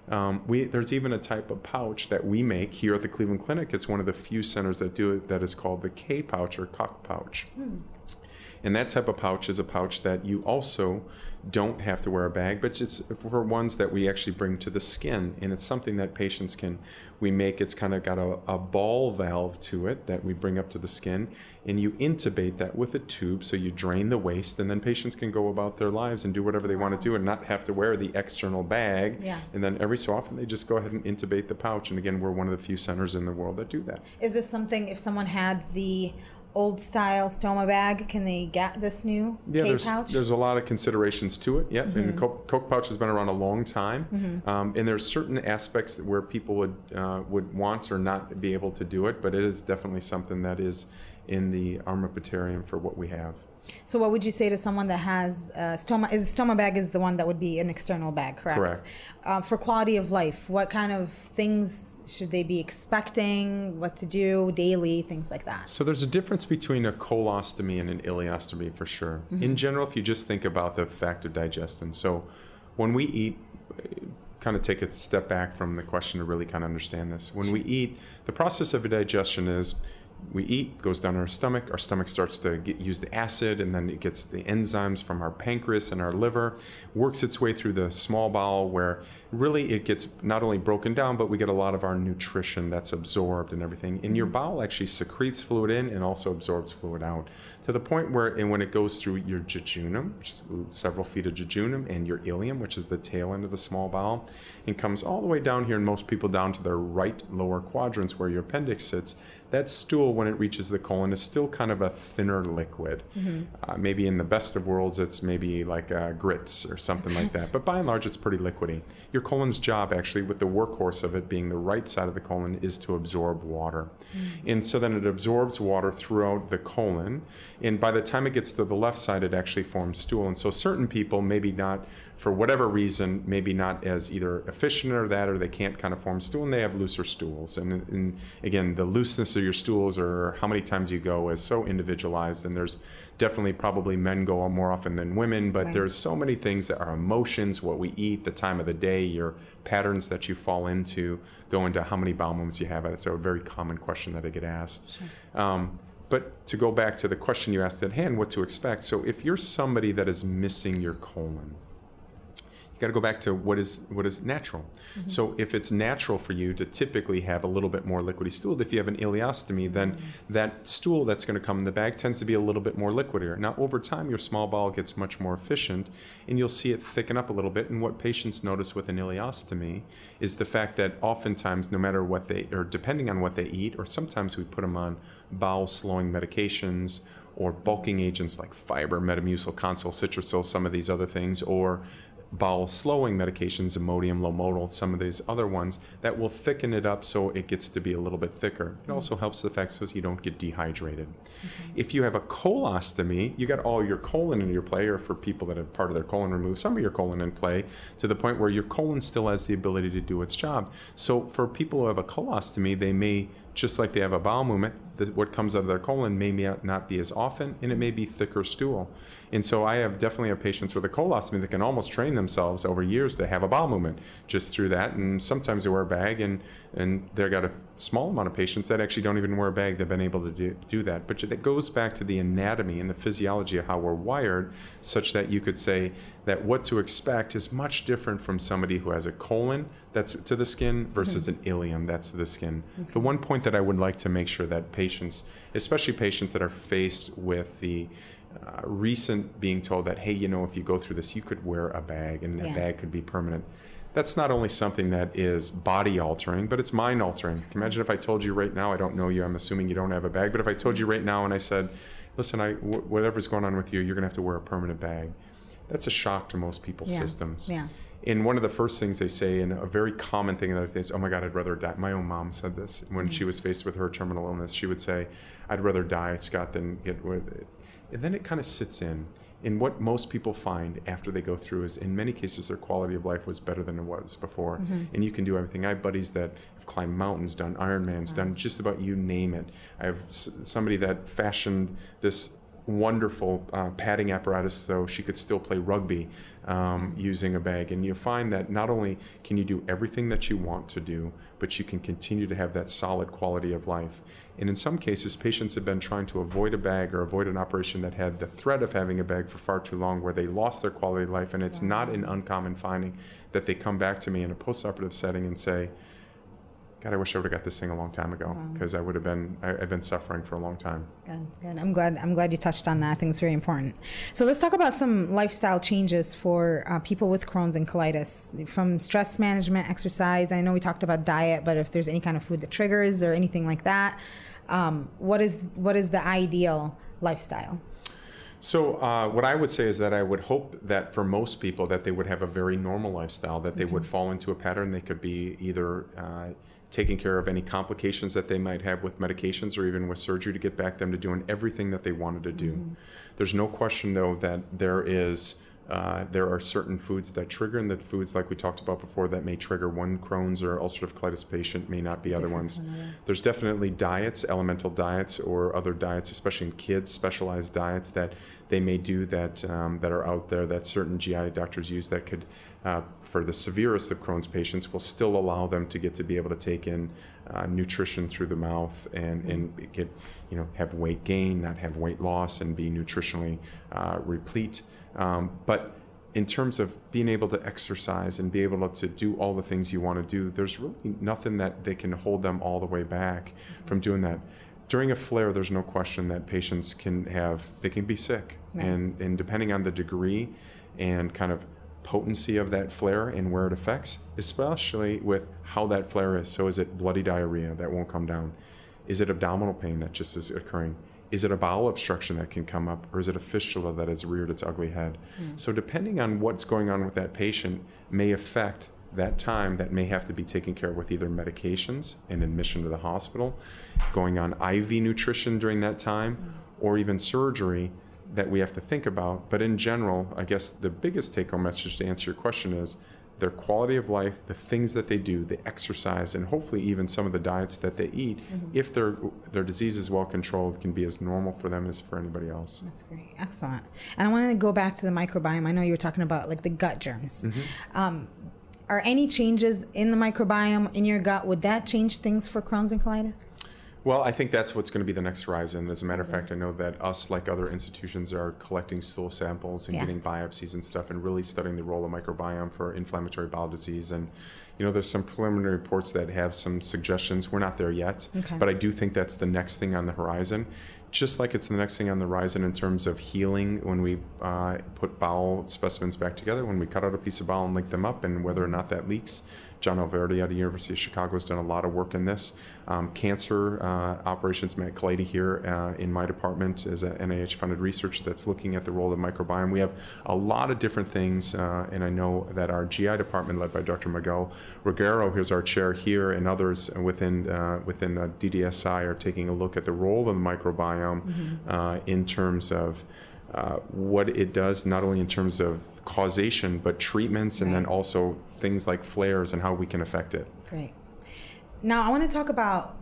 [0.09, 3.42] um, we, there's even a type of pouch that we make here at the Cleveland
[3.42, 3.75] Clinic.
[3.75, 6.59] It's one of the few centers that do it that is called the K pouch
[6.59, 7.47] or Kock pouch.
[7.55, 7.79] Hmm.
[8.62, 11.03] And that type of pouch is a pouch that you also
[11.51, 14.71] don't have to wear a bag, but it's for ones that we actually bring to
[14.71, 15.35] the skin.
[15.41, 16.79] And it's something that patients can,
[17.21, 20.59] we make, it's kind of got a, a ball valve to it that we bring
[20.59, 21.29] up to the skin.
[21.65, 24.59] And you intubate that with a tube so you drain the waste.
[24.61, 27.15] And then patients can go about their lives and do whatever they want to do
[27.15, 29.19] and not have to wear the external bag.
[29.23, 29.41] Yeah.
[29.53, 31.91] And then every so often they just go ahead and intubate the pouch.
[31.91, 34.03] And again, we're one of the few centers in the world that do that.
[34.21, 36.13] Is this something, if someone had the
[36.57, 40.11] old style stoma bag, can they get this new yeah, K there's, pouch?
[40.11, 41.66] There's a lot of considerations to it.
[41.71, 41.99] Yep, mm-hmm.
[41.99, 44.49] and Kock, Kock, pouch has been around a long time, mm-hmm.
[44.49, 48.73] um, and there's certain aspects where people would uh, would want or not be able
[48.73, 50.87] to do it, but it is definitely something that is
[51.29, 53.35] in the armamentarium for what we have.
[53.85, 56.12] So, what would you say to someone that has uh, stoma?
[56.12, 58.59] Is stoma bag is the one that would be an external bag, correct?
[58.59, 58.83] Correct.
[59.24, 63.79] Uh, for quality of life, what kind of things should they be expecting?
[63.81, 65.02] What to do daily?
[65.02, 65.68] Things like that.
[65.68, 69.22] So, there's a difference between a colostomy and an ileostomy for sure.
[69.33, 69.42] Mm-hmm.
[69.42, 72.26] In general, if you just think about the fact of digestion, so
[72.76, 73.38] when we eat
[74.46, 77.35] kind of take a step back from the question to really kind of understand this.
[77.35, 79.74] When we eat, the process of digestion is
[80.33, 81.64] we eat goes down our stomach.
[81.70, 85.22] Our stomach starts to get, use the acid and then it gets the enzymes from
[85.22, 86.57] our pancreas and our liver
[86.94, 89.02] works its way through the small bowel where
[89.38, 92.70] really it gets not only broken down but we get a lot of our nutrition
[92.70, 97.03] that's absorbed and everything and your bowel actually secretes fluid in and also absorbs fluid
[97.03, 97.29] out
[97.64, 101.27] to the point where and when it goes through your jejunum which is several feet
[101.27, 104.29] of jejunum and your ileum which is the tail end of the small bowel
[104.66, 107.61] and comes all the way down here and most people down to their right lower
[107.61, 109.16] quadrants where your appendix sits
[109.51, 113.05] that stool, when it reaches the colon, is still kind of a thinner liquid.
[113.16, 113.42] Mm-hmm.
[113.62, 117.33] Uh, maybe in the best of worlds, it's maybe like uh, grits or something like
[117.33, 117.53] that.
[117.57, 118.83] But by and large, it's pretty liquidy.
[119.12, 122.21] Your colon's job, actually, with the workhorse of it being the right side of the
[122.21, 123.89] colon, is to absorb water.
[124.17, 124.49] Mm-hmm.
[124.51, 127.23] And so then it absorbs water throughout the colon.
[127.61, 130.29] And by the time it gets to the left side, it actually forms stool.
[130.29, 135.07] And so certain people, maybe not for whatever reason, maybe not as either efficient or
[135.07, 137.59] that, or they can't kind of form stool, and they have looser stools.
[137.59, 141.42] And, and, again, the looseness of your stools or how many times you go is
[141.42, 142.46] so individualized.
[142.46, 142.79] And there's
[143.18, 145.74] definitely probably men go more often than women, but right.
[145.74, 149.02] there's so many things that are emotions, what we eat, the time of the day,
[149.05, 152.87] your patterns that you fall into, go into how many bowel movements you have.
[152.87, 154.90] It's a very common question that I get asked.
[154.98, 155.40] Sure.
[155.40, 158.85] Um, but to go back to the question you asked at hand, what to expect.
[158.85, 161.57] So if you're somebody that is missing your colon,
[162.77, 164.62] you got to go back to what is what is natural.
[164.99, 165.09] Mm-hmm.
[165.09, 168.61] So if it's natural for you to typically have a little bit more liquidy stool,
[168.61, 170.33] if you have an ileostomy, then mm-hmm.
[170.33, 172.77] that stool that's going to come in the bag tends to be a little bit
[172.77, 173.39] more liquidier.
[173.39, 175.89] Now over time, your small bowel gets much more efficient,
[176.29, 177.71] and you'll see it thicken up a little bit.
[177.71, 179.81] And what patients notice with an ileostomy
[180.21, 183.75] is the fact that oftentimes, no matter what they or depending on what they eat,
[183.79, 184.99] or sometimes we put them on
[185.33, 187.01] bowel slowing medications
[187.37, 191.83] or bulking agents like fiber, Metamucil, Konsyl, Citrucel, some of these other things, or
[192.33, 197.05] bowel slowing medications, Imodium, Lomotil, some of these other ones, that will thicken it up
[197.05, 198.77] so it gets to be a little bit thicker.
[198.87, 201.09] It also helps the fact so you don't get dehydrated.
[201.09, 201.73] Mm-hmm.
[201.77, 205.15] If you have a colostomy, you got all your colon in your play, or for
[205.15, 207.65] people that have part of their colon removed, some of your colon in play,
[207.99, 210.73] to the point where your colon still has the ability to do its job.
[210.95, 214.45] So for people who have a colostomy, they may just like they have a bowel
[214.45, 214.75] movement,
[215.15, 218.05] what comes out of their colon may not be as often, and it may be
[218.05, 218.91] thicker stool.
[219.33, 222.65] And so I have definitely have patients with a colostomy that can almost train themselves
[222.65, 224.93] over years to have a bowel movement just through that.
[224.93, 226.41] And sometimes they wear a bag, and
[226.75, 229.79] and they've got a small amount of patients that actually don't even wear a bag.
[229.79, 231.07] They've been able to do, do that.
[231.07, 235.12] But it goes back to the anatomy and the physiology of how we're wired, such
[235.12, 235.93] that you could say
[236.25, 240.37] that what to expect is much different from somebody who has a colon that's to
[240.37, 241.49] the skin versus mm-hmm.
[241.49, 242.62] an ileum that's to the skin.
[242.79, 242.93] Okay.
[242.93, 246.43] The one point that I would like to make sure that patients, especially patients that
[246.43, 247.89] are faced with the
[248.44, 251.44] uh, recent being told that, hey, you know, if you go through this, you could
[251.44, 252.55] wear a bag and that yeah.
[252.55, 253.44] bag could be permanent.
[253.94, 257.44] That's not only something that is body altering, but it's mind altering.
[257.55, 259.90] Imagine if I told you right now, I don't know you, I'm assuming you don't
[259.90, 261.70] have a bag, but if I told you right now and I said,
[262.16, 264.40] listen, I, w- whatever's going on with you, you're going to have to wear a
[264.40, 265.12] permanent bag.
[265.68, 266.99] That's a shock to most people's yeah.
[266.99, 267.49] systems.
[267.49, 267.68] Yeah.
[268.07, 270.83] And one of the first things they say, and a very common thing that they
[270.83, 271.75] say, oh my God, I'd rather die.
[271.77, 273.12] My own mom said this when mm-hmm.
[273.12, 274.53] she was faced with her terminal illness.
[274.53, 275.09] She would say,
[275.49, 277.46] I'd rather die, Scott, than get with it
[277.92, 279.07] and then it kind of sits in.
[279.44, 282.94] And what most people find after they go through is, in many cases, their quality
[282.94, 284.59] of life was better than it was before.
[284.59, 284.85] Mm-hmm.
[284.94, 285.64] And you can do everything.
[285.64, 288.25] I have buddies that have climbed mountains, done Ironmans, wow.
[288.25, 289.51] done just about you name it.
[289.79, 292.31] I have somebody that fashioned this
[292.66, 296.09] wonderful uh, padding apparatus so she could still play rugby
[296.46, 297.72] um, using a bag.
[297.72, 301.12] And you find that not only can you do everything that you want to do,
[301.38, 304.00] but you can continue to have that solid quality of life.
[304.38, 307.37] And in some cases, patients have been trying to avoid a bag or avoid an
[307.37, 310.26] operation that had the threat of having a bag for far too long, where they
[310.26, 311.33] lost their quality of life.
[311.33, 312.98] And it's not an uncommon finding
[313.33, 315.70] that they come back to me in a postoperative setting and say,
[316.83, 318.81] God, I wish I would have got this thing a long time ago because I
[318.81, 320.87] would have been I, have been suffering for a long time.
[321.07, 321.59] Good, good.
[321.59, 322.91] I'm glad I'm glad you touched on that.
[322.93, 323.75] I think it's very important.
[324.12, 328.79] So let's talk about some lifestyle changes for uh, people with Crohn's and colitis, from
[328.79, 330.31] stress management, exercise.
[330.33, 333.03] I know we talked about diet, but if there's any kind of food that triggers
[333.03, 333.99] or anything like that,
[334.49, 337.61] um, what is what is the ideal lifestyle?
[338.40, 341.66] So uh, what I would say is that I would hope that for most people
[341.68, 343.75] that they would have a very normal lifestyle, that they mm-hmm.
[343.75, 344.70] would fall into a pattern.
[344.70, 346.29] They could be either uh,
[346.70, 350.33] taking care of any complications that they might have with medications or even with surgery
[350.33, 352.53] to get back them to doing everything that they wanted to do.
[352.53, 352.75] Mm-hmm.
[353.16, 355.37] There's no question though that there is
[355.68, 359.09] uh, there are certain foods that trigger, and the foods, like we talked about before,
[359.09, 362.61] that may trigger one Crohn's or ulcerative colitis patient may not be Different other ones.
[363.05, 368.12] There's definitely diets, elemental diets, or other diets, especially in kids, specialized diets that
[368.48, 372.07] they may do that um, that are out there that certain GI doctors use that
[372.07, 372.24] could,
[372.64, 376.16] uh, for the severest of Crohn's patients, will still allow them to get to be
[376.16, 376.90] able to take in
[377.31, 379.90] uh, nutrition through the mouth and, and get,
[380.31, 383.38] you know, have weight gain, not have weight loss, and be nutritionally
[383.72, 384.62] uh, replete.
[384.97, 385.77] Um, but
[386.15, 389.73] in terms of being able to exercise and be able to do all the things
[389.73, 392.83] you want to do, there's really nothing that they can hold them all the way
[392.83, 393.35] back
[393.67, 394.21] from doing that.
[394.69, 398.39] During a flare, there's no question that patients can have, they can be sick.
[398.55, 400.31] And, and depending on the degree
[400.79, 401.45] and kind of
[401.83, 406.29] potency of that flare and where it affects, especially with how that flare is.
[406.29, 408.33] So, is it bloody diarrhea that won't come down?
[408.89, 410.77] Is it abdominal pain that just is occurring?
[411.11, 413.88] Is it a bowel obstruction that can come up or is it a fistula that
[413.88, 415.38] has reared its ugly head mm.
[415.38, 419.85] so depending on what's going on with that patient may affect that time that may
[419.85, 423.38] have to be taken care of with either medications and admission to the hospital
[423.92, 426.64] going on iv nutrition during that time mm.
[426.64, 427.71] or even surgery
[428.14, 431.42] that we have to think about but in general i guess the biggest take home
[431.42, 432.77] message to answer your question is
[433.18, 437.07] their quality of life, the things that they do, the exercise, and hopefully even some
[437.07, 438.48] of the diets that they eat, mm-hmm.
[438.52, 438.96] if their
[439.33, 442.62] their disease is well controlled, can be as normal for them as for anybody else.
[442.64, 443.64] That's great, excellent.
[443.96, 445.46] And I want to go back to the microbiome.
[445.46, 447.22] I know you were talking about like the gut germs.
[447.22, 447.79] Mm-hmm.
[447.79, 448.09] Um,
[448.68, 451.26] are any changes in the microbiome in your gut?
[451.26, 453.24] Would that change things for Crohn's and colitis?
[453.87, 455.70] Well, I think that's what's going to be the next horizon.
[455.70, 459.11] As a matter of fact, I know that us, like other institutions, are collecting stool
[459.11, 459.83] samples and yeah.
[459.83, 463.92] getting biopsies and stuff, and really studying the role of microbiome for inflammatory bowel disease.
[463.92, 464.09] And
[464.59, 467.31] you know, there's some preliminary reports that have some suggestions.
[467.31, 468.35] We're not there yet, okay.
[468.37, 470.49] but I do think that's the next thing on the horizon.
[470.90, 473.99] Just like it's the next thing on the horizon in terms of healing when we
[474.20, 477.55] uh, put bowel specimens back together, when we cut out a piece of bowel and
[477.55, 479.22] link them up, and whether or not that leaks.
[479.66, 482.35] John Alverdy at the University of Chicago has done a lot of work in this.
[482.68, 488.05] Um, cancer uh, operations, Matt Kalady here uh, in my department is an NIH-funded research
[488.05, 489.50] that's looking at the role of microbiome.
[489.50, 489.72] We have
[490.05, 493.62] a lot of different things, uh, and I know that our GI department, led by
[493.62, 493.88] Dr.
[493.88, 494.31] Miguel
[494.64, 499.33] Regueiro, who's our chair here, and others within uh, within uh, DDSI are taking a
[499.33, 501.27] look at the role of the microbiome mm-hmm.
[501.48, 502.85] Uh, in terms of
[503.35, 508.16] Uh, what it does, not only in terms of causation, but treatments, and then also
[508.40, 510.27] things like flares and how we can affect it.
[510.48, 510.72] Great.
[511.62, 512.77] Now, I want to talk about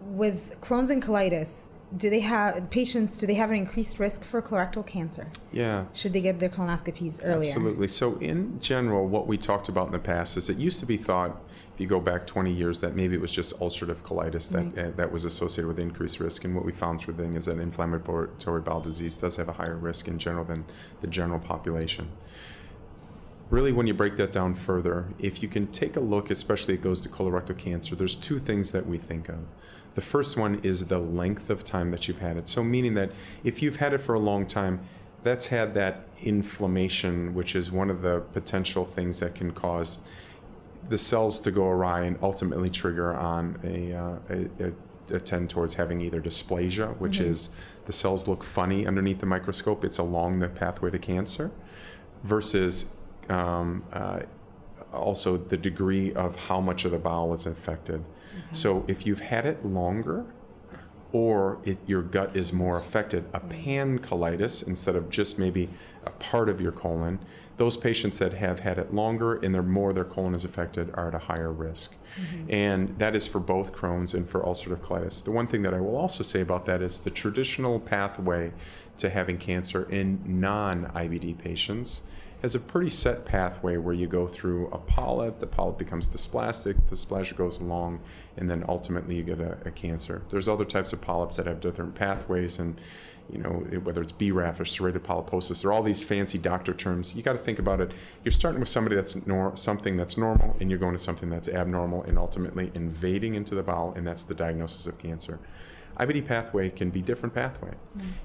[0.00, 3.18] with Crohn's and colitis, do they have patients?
[3.18, 5.26] Do they have an increased risk for colorectal cancer?
[5.52, 5.86] Yeah.
[5.92, 7.50] Should they get their colonoscopies earlier?
[7.50, 7.88] Absolutely.
[7.88, 10.96] So, in general, what we talked about in the past is it used to be
[10.96, 11.42] thought,
[11.74, 14.78] if you go back 20 years, that maybe it was just ulcerative colitis that Mm-hmm.
[14.78, 16.44] uh, that was associated with increased risk.
[16.44, 19.76] And what we found through thing is that inflammatory bowel disease does have a higher
[19.76, 20.64] risk in general than
[21.00, 22.08] the general population.
[23.48, 26.82] Really, when you break that down further, if you can take a look, especially it
[26.82, 29.38] goes to colorectal cancer, there's two things that we think of.
[29.94, 32.48] The first one is the length of time that you've had it.
[32.48, 33.10] So, meaning that
[33.44, 34.80] if you've had it for a long time,
[35.22, 39.98] that's had that inflammation, which is one of the potential things that can cause
[40.88, 45.50] the cells to go awry and ultimately trigger on a, uh, a, a, a tend
[45.50, 47.50] towards having either dysplasia, which is
[47.84, 49.84] the cells look funny underneath the microscope.
[49.84, 51.50] It's along the pathway to cancer,
[52.22, 52.90] versus
[53.28, 54.20] um, uh,
[54.92, 58.00] also the degree of how much of the bowel is affected.
[58.00, 58.52] Mm-hmm.
[58.52, 60.26] So if you've had it longer,
[61.12, 63.98] or it, your gut is more affected, a mm-hmm.
[63.98, 65.68] pancolitis instead of just maybe
[66.04, 67.18] a part of your colon,
[67.56, 71.08] those patients that have had it longer and they're more their colon is affected are
[71.08, 71.94] at a higher risk.
[72.18, 72.50] Mm-hmm.
[72.50, 75.22] And that is for both Crohn's and for ulcerative colitis.
[75.22, 78.52] The one thing that I will also say about that is the traditional pathway
[78.98, 82.02] to having cancer in non IBD patients
[82.42, 86.76] has a pretty set pathway where you go through a polyp, the polyp becomes dysplastic,
[86.88, 88.00] the dysplasia goes along,
[88.36, 90.22] and then ultimately you get a, a cancer.
[90.30, 92.80] There's other types of polyps that have different pathways, and
[93.30, 93.50] you know
[93.84, 97.14] whether it's BRAF or serrated polyposis, there are all these fancy doctor terms.
[97.14, 97.92] You got to think about it.
[98.24, 101.48] You're starting with somebody that's nor- something that's normal, and you're going to something that's
[101.48, 105.38] abnormal, and ultimately invading into the bowel, and that's the diagnosis of cancer.
[106.00, 107.74] IBD pathway can be different pathway,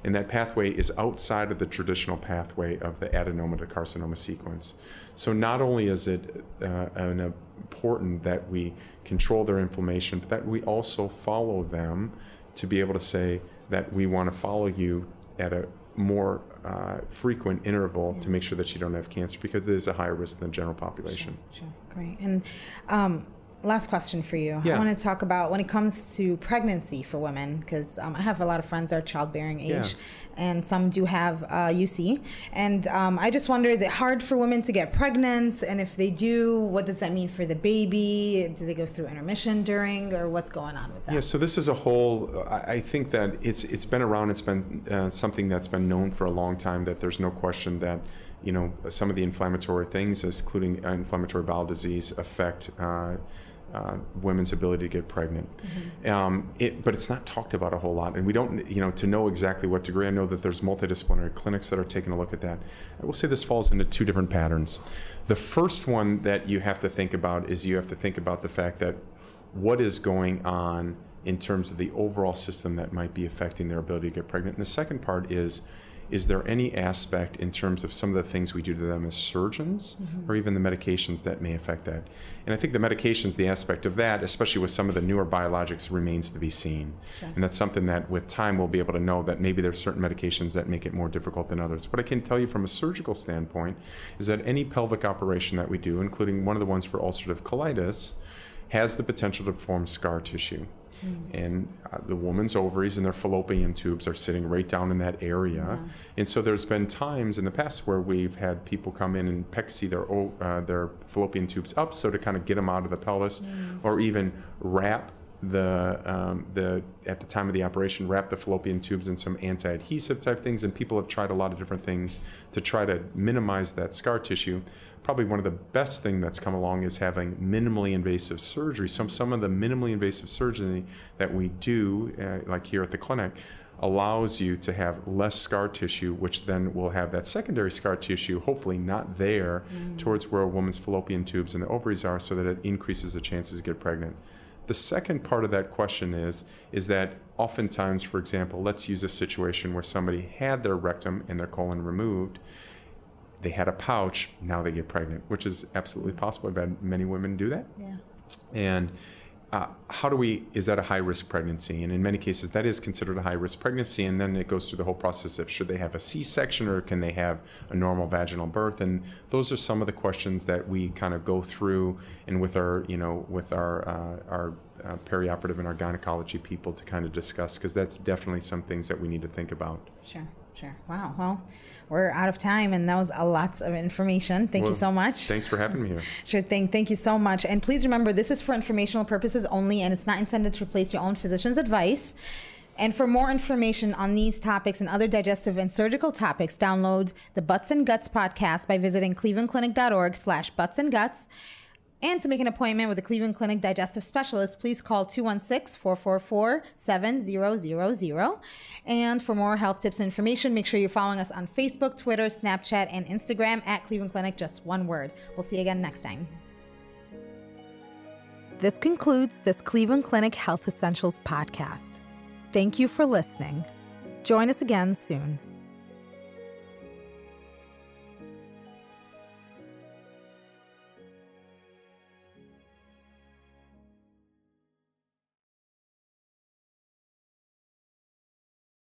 [0.04, 4.76] and that pathway is outside of the traditional pathway of the adenoma to carcinoma sequence.
[5.16, 8.74] So not only is it uh, an important that we
[9.04, 12.14] control their inflammation, but that we also follow them
[12.56, 15.06] to be able to say that we want to follow you
[15.38, 15.68] at a
[15.98, 19.88] more uh, frequent interval to make sure that you don't have cancer because it is
[19.88, 21.38] a higher risk than the general population.
[21.52, 22.18] Sure, great.
[22.20, 22.44] And
[22.90, 23.26] um,
[23.66, 24.62] last question for you.
[24.64, 24.76] Yeah.
[24.76, 28.22] I want to talk about when it comes to pregnancy for women, because um, I
[28.22, 29.84] have a lot of friends that are childbearing age, Yeah.
[30.38, 32.22] and some do have uh, UC.
[32.54, 35.64] And um, I just wonder, is it hard for women to get pregnant?
[35.64, 38.54] And if they do, what does that mean for the baby?
[38.56, 41.14] Do they go through intermission during, or what's going on with that?
[41.16, 42.46] Yeah, so this is a whole.
[42.50, 44.30] I think that it's it's been around.
[44.30, 46.84] It's been uh, something that's been known for a long time.
[46.86, 48.00] That there's no question that
[48.44, 52.70] you know some of the inflammatory things, including uh, inflammatory bowel disease, affect.
[52.78, 53.16] Uh,
[53.76, 55.50] uh, women's ability to get pregnant,
[56.06, 58.92] um, it, but it's not talked about a whole lot, and we don't, you know,
[58.92, 60.08] to know exactly what degree.
[60.08, 62.60] I know that there's multidisciplinary clinics that are taking a look at that.
[63.02, 64.80] I will say this falls into two different patterns.
[65.28, 68.42] The first one that you have to think about is you have to think about
[68.42, 68.96] the fact that
[69.54, 70.96] what is going on
[71.26, 74.58] in terms of the overall system that might be affecting their ability to get pregnant.
[74.58, 75.64] And the second part is
[76.12, 79.06] is there any aspect in terms of some of the things we do to them
[79.06, 80.30] as surgeons mm-hmm.
[80.30, 82.08] or even the medications that may affect that?
[82.46, 85.26] And I think the medications, the aspect of that, especially with some of the newer
[85.26, 86.94] biologics, remains to be seen.
[87.22, 90.02] And that's something that with time we'll be able to know that maybe there's certain
[90.02, 91.92] medications that make it more difficult than others.
[91.92, 93.78] What I can tell you from a surgical standpoint
[94.20, 97.42] is that any pelvic operation that we do, including one of the ones for ulcerative
[97.42, 98.14] colitis,
[98.70, 100.66] has the potential to form scar tissue.
[101.34, 105.22] And uh, the woman's ovaries and their fallopian tubes are sitting right down in that
[105.22, 105.80] area.
[106.18, 109.52] And so there's been times in the past where we've had people come in and
[109.52, 110.06] pexy their
[110.42, 113.42] uh, their fallopian tubes up so to kind of get them out of the pelvis,
[113.84, 115.12] or even wrap
[115.44, 119.38] the um, the at the time of the operation wrap the fallopian tubes in some
[119.42, 120.64] anti-adhesive type things.
[120.64, 122.20] And people have tried a lot of different things
[122.54, 124.62] to try to minimize that scar tissue
[125.06, 129.08] probably one of the best thing that's come along is having minimally invasive surgery some
[129.08, 130.84] some of the minimally invasive surgery
[131.20, 133.32] that we do uh, like here at the clinic
[133.82, 138.40] allows you to have less scar tissue which then will have that secondary scar tissue
[138.40, 139.64] hopefully not there
[139.96, 143.22] towards where a woman's fallopian tubes and the ovaries are so that it increases the
[143.22, 144.16] chances to get pregnant
[144.66, 149.10] the second part of that question is is that oftentimes, for example, let's use a
[149.10, 152.40] situation where somebody had their rectum and their colon removed.
[153.46, 156.50] They had a pouch, now they get pregnant, which is absolutely possible.
[156.50, 157.68] I've had many women do that.
[157.78, 157.98] Yeah.
[158.56, 158.92] And
[159.54, 161.84] uh, how do we, is that a high risk pregnancy?
[161.84, 164.06] And in many cases, that is considered a high risk pregnancy.
[164.06, 166.68] And then it goes through the whole process of should they have a C section
[166.68, 167.38] or can they have
[167.70, 168.82] a normal vaginal birth?
[168.82, 172.56] And those are some of the questions that we kind of go through and with
[172.56, 177.06] our, you know, with our, uh, our uh, perioperative and our gynecology people to kind
[177.06, 179.88] of discuss because that's definitely some things that we need to think about.
[180.04, 180.28] Sure.
[180.60, 180.76] Sure.
[180.88, 181.14] Wow.
[181.18, 181.42] Well,
[181.90, 184.48] we're out of time, and that was a lots of information.
[184.48, 185.28] Thank Well, you so much.
[185.28, 186.02] Thanks for having me here.
[186.24, 186.68] Sure thing.
[186.68, 187.46] Thank you so much.
[187.46, 190.94] And please remember, this is for informational purposes only, and it's not intended to replace
[190.94, 192.16] your own physician's advice.
[192.78, 197.42] And for more information on these topics and other digestive and surgical topics, download the
[197.42, 201.30] Butts and Guts podcast by visiting clevelandclinic.org slash butts and guts.
[202.06, 206.64] And to make an appointment with a Cleveland Clinic digestive specialist, please call 216 444
[206.78, 208.40] 7000.
[208.86, 212.28] And for more health tips and information, make sure you're following us on Facebook, Twitter,
[212.28, 215.14] Snapchat, and Instagram at Cleveland Clinic, just one word.
[215.36, 216.28] We'll see you again next time.
[218.60, 222.02] This concludes this Cleveland Clinic Health Essentials podcast.
[222.52, 223.66] Thank you for listening.
[224.22, 225.40] Join us again soon.